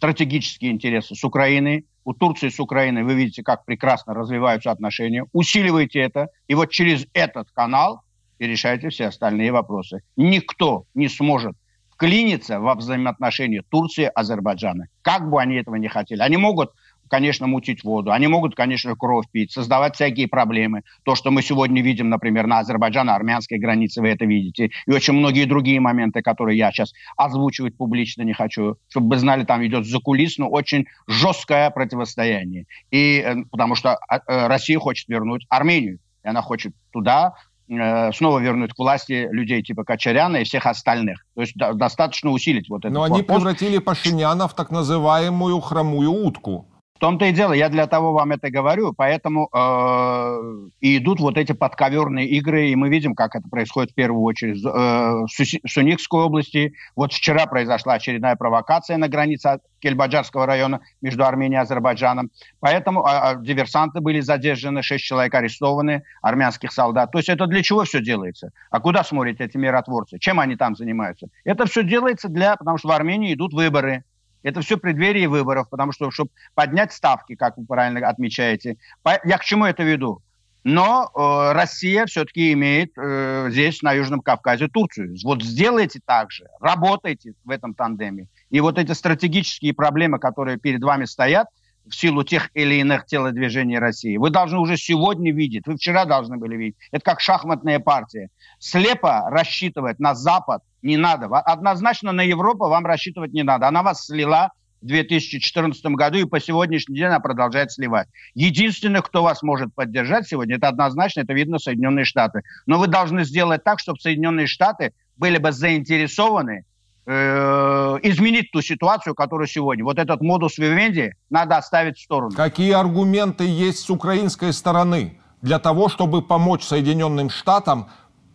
стратегические 0.00 0.70
интересы 0.70 1.14
с 1.14 1.22
Украиной, 1.24 1.84
у 2.04 2.14
Турции 2.14 2.48
с 2.48 2.58
Украиной 2.58 3.02
вы 3.02 3.12
видите, 3.12 3.42
как 3.42 3.66
прекрасно 3.66 4.14
развиваются 4.14 4.70
отношения. 4.70 5.26
Усиливайте 5.34 6.00
это, 6.00 6.28
и 6.48 6.54
вот 6.54 6.70
через 6.70 7.06
этот 7.12 7.50
канал 7.50 8.00
и 8.38 8.46
решайте 8.46 8.88
все 8.88 9.08
остальные 9.08 9.52
вопросы. 9.52 10.00
Никто 10.16 10.86
не 10.94 11.08
сможет 11.08 11.54
вклиниться 11.90 12.60
во 12.60 12.76
взаимоотношения 12.76 13.62
Турции 13.68 14.04
и 14.04 14.10
Азербайджана. 14.14 14.86
Как 15.02 15.28
бы 15.28 15.38
они 15.38 15.56
этого 15.56 15.74
не 15.74 15.88
хотели. 15.88 16.22
Они 16.22 16.38
могут 16.38 16.70
конечно, 17.10 17.46
мутить 17.46 17.84
воду. 17.84 18.12
Они 18.12 18.28
могут, 18.28 18.54
конечно, 18.54 18.94
кровь 18.96 19.26
пить, 19.30 19.52
создавать 19.52 19.96
всякие 19.96 20.28
проблемы. 20.28 20.82
То, 21.04 21.14
что 21.14 21.30
мы 21.30 21.42
сегодня 21.42 21.82
видим, 21.82 22.08
например, 22.08 22.46
на 22.46 22.60
азербайджано-армянской 22.60 23.58
границе, 23.58 24.00
вы 24.00 24.08
это 24.08 24.24
видите. 24.24 24.70
И 24.86 24.92
очень 24.92 25.14
многие 25.14 25.44
другие 25.44 25.80
моменты, 25.80 26.22
которые 26.22 26.56
я 26.56 26.70
сейчас 26.70 26.92
озвучивать 27.16 27.76
публично 27.76 28.22
не 28.22 28.32
хочу. 28.32 28.76
Чтобы 28.88 29.10
вы 29.10 29.18
знали, 29.18 29.44
там 29.44 29.66
идет 29.66 29.86
закулисно 29.86 30.48
очень 30.48 30.86
жесткое 31.08 31.70
противостояние. 31.70 32.66
И, 32.90 33.18
э, 33.18 33.44
потому 33.50 33.74
что 33.74 33.96
а, 33.96 34.18
э, 34.18 34.46
Россия 34.46 34.78
хочет 34.78 35.08
вернуть 35.08 35.44
Армению. 35.48 35.98
И 36.24 36.28
она 36.28 36.42
хочет 36.42 36.72
туда 36.92 37.34
э, 37.68 38.12
снова 38.12 38.38
вернуть 38.38 38.72
к 38.72 38.78
власти 38.78 39.28
людей 39.32 39.62
типа 39.62 39.82
Качаряна 39.84 40.36
и 40.36 40.44
всех 40.44 40.66
остальных. 40.66 41.26
То 41.34 41.40
есть 41.40 41.54
достаточно 41.56 42.30
усилить 42.30 42.68
вот 42.68 42.84
это. 42.84 42.94
Но 42.94 43.02
они 43.02 43.22
превратили 43.22 43.78
Пашиняна 43.78 44.46
в 44.46 44.54
так 44.54 44.70
называемую 44.70 45.60
хромую 45.60 46.12
утку. 46.12 46.66
В 47.00 47.02
том-то 47.02 47.24
и 47.24 47.32
дело, 47.32 47.54
я 47.54 47.70
для 47.70 47.86
того 47.86 48.12
вам 48.12 48.32
это 48.32 48.50
говорю, 48.50 48.92
поэтому 48.92 49.48
э, 49.54 50.68
идут 50.82 51.18
вот 51.20 51.38
эти 51.38 51.52
подковерные 51.52 52.28
игры, 52.28 52.68
и 52.68 52.76
мы 52.76 52.90
видим, 52.90 53.14
как 53.14 53.34
это 53.34 53.48
происходит 53.48 53.92
в 53.92 53.94
первую 53.94 54.22
очередь 54.22 54.62
э, 54.62 54.68
в 54.68 55.26
Суникской 55.66 56.20
области. 56.20 56.74
Вот 56.96 57.14
вчера 57.14 57.46
произошла 57.46 57.94
очередная 57.94 58.36
провокация 58.36 58.98
на 58.98 59.08
границе 59.08 59.60
Кельбаджарского 59.78 60.44
района 60.44 60.80
между 61.00 61.24
Арменией 61.24 61.60
и 61.60 61.62
Азербайджаном. 61.62 62.28
Поэтому 62.60 63.02
э, 63.06 63.36
диверсанты 63.40 64.02
были 64.02 64.20
задержаны, 64.20 64.82
шесть 64.82 65.04
человек 65.06 65.34
арестованы, 65.34 66.02
армянских 66.20 66.70
солдат. 66.70 67.12
То 67.12 67.16
есть 67.16 67.30
это 67.30 67.46
для 67.46 67.62
чего 67.62 67.84
все 67.84 68.02
делается? 68.02 68.50
А 68.70 68.78
куда 68.78 69.04
смотрят 69.04 69.40
эти 69.40 69.56
миротворцы? 69.56 70.18
Чем 70.18 70.38
они 70.38 70.54
там 70.54 70.76
занимаются? 70.76 71.28
Это 71.44 71.64
все 71.64 71.82
делается 71.82 72.28
для, 72.28 72.56
потому 72.56 72.76
что 72.76 72.88
в 72.88 72.90
Армении 72.90 73.32
идут 73.32 73.54
выборы. 73.54 74.04
Это 74.42 74.60
все 74.60 74.76
преддверие 74.76 75.28
выборов, 75.28 75.68
потому 75.68 75.92
что, 75.92 76.10
чтобы 76.10 76.30
поднять 76.54 76.92
ставки, 76.92 77.34
как 77.34 77.56
вы 77.56 77.66
правильно 77.66 78.08
отмечаете. 78.08 78.76
Я 79.24 79.38
к 79.38 79.44
чему 79.44 79.64
это 79.64 79.82
веду? 79.82 80.22
Но 80.62 81.10
э, 81.14 81.52
Россия 81.52 82.04
все-таки 82.04 82.52
имеет 82.52 82.92
э, 82.96 83.48
здесь, 83.50 83.80
на 83.80 83.92
Южном 83.92 84.20
Кавказе, 84.20 84.68
Турцию. 84.68 85.16
Вот 85.24 85.42
сделайте 85.42 86.00
так 86.04 86.30
же, 86.30 86.44
работайте 86.60 87.32
в 87.44 87.50
этом 87.50 87.72
тандеме. 87.72 88.26
И 88.50 88.60
вот 88.60 88.78
эти 88.78 88.92
стратегические 88.92 89.72
проблемы, 89.72 90.18
которые 90.18 90.58
перед 90.58 90.82
вами 90.82 91.06
стоят, 91.06 91.48
в 91.86 91.94
силу 91.94 92.22
тех 92.22 92.50
или 92.54 92.76
иных 92.76 93.06
телодвижений 93.06 93.78
России. 93.78 94.16
Вы 94.16 94.30
должны 94.30 94.58
уже 94.58 94.76
сегодня 94.76 95.32
видеть, 95.32 95.66
вы 95.66 95.76
вчера 95.76 96.04
должны 96.04 96.36
были 96.36 96.56
видеть. 96.56 96.76
Это 96.92 97.04
как 97.04 97.20
шахматная 97.20 97.80
партия. 97.80 98.28
Слепо 98.58 99.28
рассчитывать 99.30 99.98
на 99.98 100.14
Запад 100.14 100.62
не 100.82 100.96
надо. 100.96 101.26
Однозначно 101.26 102.12
на 102.12 102.22
Европу 102.22 102.68
вам 102.68 102.86
рассчитывать 102.86 103.32
не 103.32 103.42
надо. 103.42 103.68
Она 103.68 103.82
вас 103.82 104.06
слила 104.06 104.50
в 104.80 104.86
2014 104.86 105.84
году, 105.86 106.18
и 106.18 106.24
по 106.24 106.40
сегодняшний 106.40 106.96
день 106.96 107.06
она 107.06 107.20
продолжает 107.20 107.70
сливать. 107.70 108.08
Единственный, 108.34 109.02
кто 109.02 109.22
вас 109.22 109.42
может 109.42 109.74
поддержать 109.74 110.26
сегодня, 110.26 110.56
это 110.56 110.68
однозначно, 110.68 111.20
это 111.20 111.34
видно 111.34 111.58
Соединенные 111.58 112.04
Штаты. 112.04 112.42
Но 112.66 112.78
вы 112.78 112.86
должны 112.86 113.24
сделать 113.24 113.62
так, 113.62 113.78
чтобы 113.78 114.00
Соединенные 114.00 114.46
Штаты 114.46 114.92
были 115.16 115.36
бы 115.36 115.52
заинтересованы 115.52 116.64
изменить 117.10 118.52
ту 118.52 118.62
ситуацию, 118.62 119.14
которая 119.14 119.48
сегодня. 119.48 119.84
Вот 119.84 119.98
этот 119.98 120.20
модус 120.20 120.58
вивенди 120.58 121.12
надо 121.28 121.56
оставить 121.56 121.98
в 121.98 122.02
сторону. 122.02 122.30
Какие 122.36 122.72
аргументы 122.72 123.44
есть 123.44 123.80
с 123.80 123.90
украинской 123.90 124.52
стороны 124.52 125.18
для 125.42 125.58
того, 125.58 125.88
чтобы 125.88 126.22
помочь 126.22 126.62
Соединенным 126.62 127.28
Штатам 127.30 127.88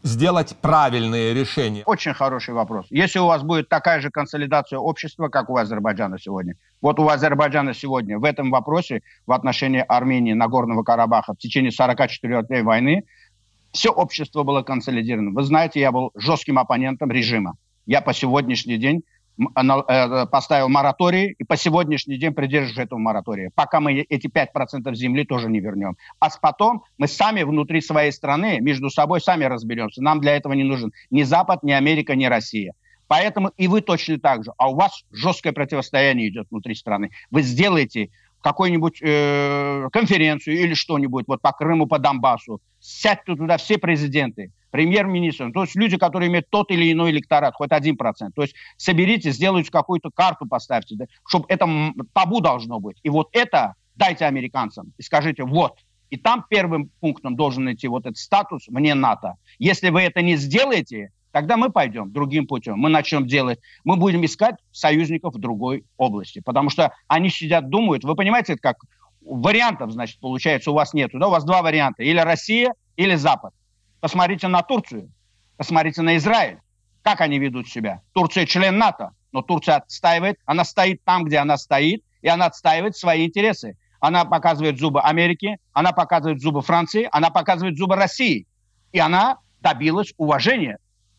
сделать 0.04 0.58
правильные 0.62 1.34
решения? 1.34 1.84
Очень 1.86 2.14
хороший 2.14 2.54
вопрос. 2.54 2.88
Если 2.90 3.18
у 3.20 3.28
вас 3.28 3.44
будет 3.44 3.70
такая 3.70 4.02
же 4.02 4.10
консолидация 4.10 4.78
общества, 4.78 5.30
как 5.30 5.50
у 5.50 5.56
Азербайджана 5.56 6.20
сегодня, 6.20 6.56
вот 6.82 7.00
у 7.00 7.08
Азербайджана 7.08 7.74
сегодня 7.74 8.20
в 8.20 8.26
этом 8.26 8.52
вопросе 8.52 9.02
в 9.26 9.32
отношении 9.32 9.84
Армении, 9.88 10.34
Нагорного 10.34 10.84
Карабаха 10.84 11.34
в 11.34 11.38
течение 11.38 11.72
44 11.72 12.44
дней 12.44 12.62
войны 12.62 13.06
все 13.72 13.90
общество 13.90 14.44
было 14.44 14.62
консолидировано. 14.62 15.32
Вы 15.32 15.44
знаете, 15.44 15.82
я 15.82 15.92
был 15.92 16.12
жестким 16.16 16.60
оппонентом 16.60 17.12
режима. 17.12 17.56
Я 17.86 18.02
по 18.02 18.14
сегодняшний 18.14 18.78
день 18.78 19.04
Э, 19.38 20.26
поставил 20.28 20.70
мораторий 20.70 21.36
и 21.38 21.44
по 21.44 21.58
сегодняшний 21.58 22.18
день 22.18 22.34
придерживаюсь 22.34 22.86
этого 22.86 23.00
моратория, 23.00 23.52
пока 23.54 23.82
мы 23.82 23.94
эти 24.00 24.28
5% 24.28 24.94
земли 24.96 25.26
тоже 25.26 25.50
не 25.50 25.60
вернем. 25.60 25.98
А 26.20 26.30
потом 26.42 26.84
мы 26.98 27.08
сами 27.08 27.44
внутри 27.44 27.82
своей 27.82 28.12
страны 28.14 28.60
между 28.62 28.90
собой 28.90 29.20
сами 29.20 29.44
разберемся. 29.44 30.02
Нам 30.02 30.22
для 30.22 30.38
этого 30.38 30.54
не 30.54 30.64
нужен 30.64 30.94
ни 31.10 31.24
Запад, 31.24 31.64
ни 31.64 31.72
Америка, 31.72 32.16
ни 32.16 32.26
Россия. 32.26 32.74
Поэтому 33.08 33.52
и 33.58 33.68
вы 33.68 33.82
точно 33.82 34.20
так 34.20 34.46
же. 34.46 34.54
А 34.58 34.72
у 34.72 34.76
вас 34.76 35.04
жесткое 35.12 35.52
противостояние 35.52 36.30
идет 36.30 36.48
внутри 36.50 36.74
страны. 36.74 37.12
Вы 37.30 37.42
сделаете 37.42 38.12
какую-нибудь 38.42 39.00
э, 39.02 39.90
конференцию 39.92 40.60
или 40.60 40.76
что-нибудь 40.76 41.26
вот 41.28 41.42
по 41.42 41.52
Крыму, 41.52 41.88
по 41.88 42.00
Донбассу. 42.00 42.62
Сядьте 42.80 43.36
туда 43.36 43.58
все 43.58 43.78
президенты 43.78 44.52
премьер-министром, 44.76 45.54
то 45.54 45.62
есть 45.62 45.74
люди, 45.78 45.98
которые 45.98 46.30
имеют 46.30 46.50
тот 46.50 46.70
или 46.70 46.92
иной 46.92 47.12
электорат, 47.12 47.54
хоть 47.56 47.72
один 47.72 47.96
процент. 47.96 48.36
То 48.36 48.42
есть 48.42 48.56
соберите, 48.76 49.32
сделайте 49.32 49.72
какую-то 49.72 50.10
карту, 50.14 50.46
поставьте, 50.46 50.96
да, 50.98 51.06
чтобы 51.26 51.46
это 51.48 51.66
табу 52.12 52.42
должно 52.42 52.82
быть. 52.82 52.98
И 53.02 53.10
вот 53.10 53.30
это 53.32 53.76
дайте 53.96 54.26
американцам 54.26 54.92
и 54.98 55.02
скажите, 55.02 55.46
вот, 55.46 55.78
и 56.10 56.18
там 56.18 56.44
первым 56.50 56.90
пунктом 57.00 57.38
должен 57.38 57.72
идти 57.72 57.88
вот 57.88 58.06
этот 58.06 58.18
статус 58.18 58.68
«мне 58.68 58.96
НАТО». 58.96 59.36
Если 59.60 59.92
вы 59.92 60.02
это 60.02 60.22
не 60.22 60.36
сделаете, 60.36 61.12
тогда 61.32 61.56
мы 61.56 61.72
пойдем 61.72 62.12
другим 62.12 62.46
путем. 62.46 62.78
Мы 62.78 62.90
начнем 62.90 63.26
делать, 63.26 63.60
мы 63.86 63.96
будем 63.96 64.26
искать 64.26 64.56
союзников 64.74 65.36
в 65.36 65.40
другой 65.40 65.86
области. 65.96 66.42
Потому 66.44 66.70
что 66.70 66.92
они 67.08 67.30
сидят, 67.30 67.70
думают, 67.70 68.04
вы 68.04 68.16
понимаете, 68.16 68.54
это 68.54 68.62
как 68.62 68.76
вариантов, 69.22 69.92
значит, 69.92 70.20
получается, 70.20 70.72
у 70.72 70.74
вас 70.74 70.94
нету. 70.94 71.18
Да? 71.18 71.30
У 71.30 71.32
вас 71.32 71.46
два 71.46 71.62
варианта. 71.62 72.04
Или 72.04 72.20
Россия, 72.20 72.74
или 72.98 73.16
Запад. 73.16 73.54
Посмотрите 74.00 74.48
на 74.48 74.62
Турцию, 74.62 75.12
посмотрите 75.58 76.02
на 76.02 76.18
Израиль. 76.18 76.60
Как 77.04 77.22
они 77.22 77.40
ведут 77.40 77.68
себя? 77.68 78.02
Турция 78.14 78.46
член 78.46 78.78
НАТО, 78.78 79.12
но 79.32 79.42
Турция 79.42 79.76
отстаивает, 79.76 80.40
она 80.46 80.66
стоит 80.66 81.04
там, 81.04 81.24
где 81.24 81.38
она 81.38 81.58
стоит, 81.58 82.04
и 82.22 82.28
она 82.28 82.46
отстаивает 82.46 82.96
свои 82.96 83.26
интересы. 83.26 83.78
Она 84.00 84.26
показывает 84.26 84.80
зубы 84.80 85.02
Америки, 85.02 85.58
она 85.74 85.92
показывает 85.92 86.42
зубы 86.42 86.62
Франции, 86.62 87.08
она 87.12 87.30
показывает 87.30 87.78
зубы 87.78 87.96
России. 87.96 88.48
И 88.92 89.00
она 89.00 89.38
добилась 89.62 90.14
уважения 90.18 90.78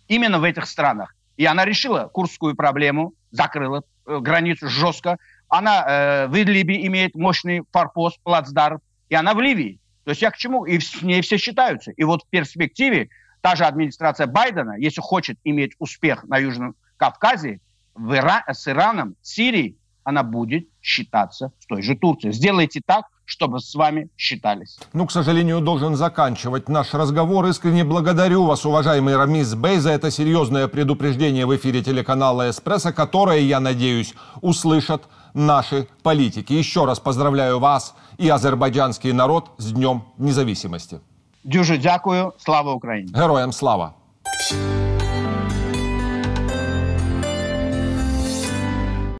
именно 0.08 0.38
в 0.38 0.44
этих 0.44 0.66
странах. 0.66 1.14
И 1.36 1.44
она 1.44 1.64
решила 1.64 2.08
курскую 2.12 2.54
проблему, 2.54 3.12
закрыла 3.30 3.82
э, 4.06 4.18
границу 4.20 4.68
жестко. 4.68 5.18
Она 5.48 5.84
э, 5.86 6.26
в 6.28 6.34
Идлибе 6.34 6.86
имеет 6.86 7.14
мощный 7.14 7.62
форпост, 7.72 8.20
плацдарм, 8.22 8.80
и 9.08 9.14
она 9.14 9.34
в 9.34 9.40
Ливии. 9.40 9.78
То 10.06 10.10
есть 10.10 10.22
я 10.22 10.30
к 10.30 10.36
чему? 10.36 10.64
И 10.64 10.78
с 10.78 11.02
ней 11.02 11.20
все 11.20 11.36
считаются. 11.36 11.90
И 11.90 12.04
вот 12.04 12.22
в 12.22 12.28
перспективе 12.28 13.08
та 13.40 13.56
же 13.56 13.64
администрация 13.64 14.28
Байдена, 14.28 14.76
если 14.78 15.00
хочет 15.00 15.36
иметь 15.42 15.72
успех 15.80 16.22
на 16.28 16.38
Южном 16.38 16.76
Кавказе, 16.96 17.58
в 17.96 18.14
Ира... 18.14 18.44
с 18.48 18.68
Ираном, 18.68 19.16
Сирией, 19.20 19.76
она 20.04 20.22
будет 20.22 20.68
считаться 20.80 21.50
с 21.58 21.66
той 21.66 21.82
же 21.82 21.96
Турцией. 21.96 22.32
Сделайте 22.32 22.80
так, 22.86 23.06
чтобы 23.24 23.58
с 23.58 23.74
вами 23.74 24.08
считались. 24.16 24.78
Ну, 24.92 25.06
к 25.06 25.10
сожалению, 25.10 25.60
должен 25.60 25.96
заканчивать 25.96 26.68
наш 26.68 26.94
разговор. 26.94 27.44
Искренне 27.46 27.82
благодарю 27.82 28.44
вас, 28.44 28.64
уважаемый 28.64 29.16
Рамис 29.16 29.56
Бей, 29.56 29.78
за 29.78 29.90
это 29.90 30.12
серьезное 30.12 30.68
предупреждение 30.68 31.46
в 31.46 31.56
эфире 31.56 31.82
телеканала 31.82 32.48
«Эспрессо», 32.48 32.92
которое, 32.92 33.40
я 33.40 33.58
надеюсь, 33.58 34.14
услышат 34.40 35.02
наши 35.36 35.86
политики. 36.02 36.54
Еще 36.54 36.84
раз 36.84 36.98
поздравляю 36.98 37.58
вас 37.58 37.94
и 38.18 38.28
азербайджанский 38.28 39.12
народ 39.12 39.50
с 39.58 39.72
Днем 39.72 40.02
Независимости. 40.18 41.00
Дуже 41.44 41.78
дякую. 41.78 42.32
Слава 42.38 42.72
Україні! 42.72 43.12
Героям 43.14 43.52
слава! 43.52 43.92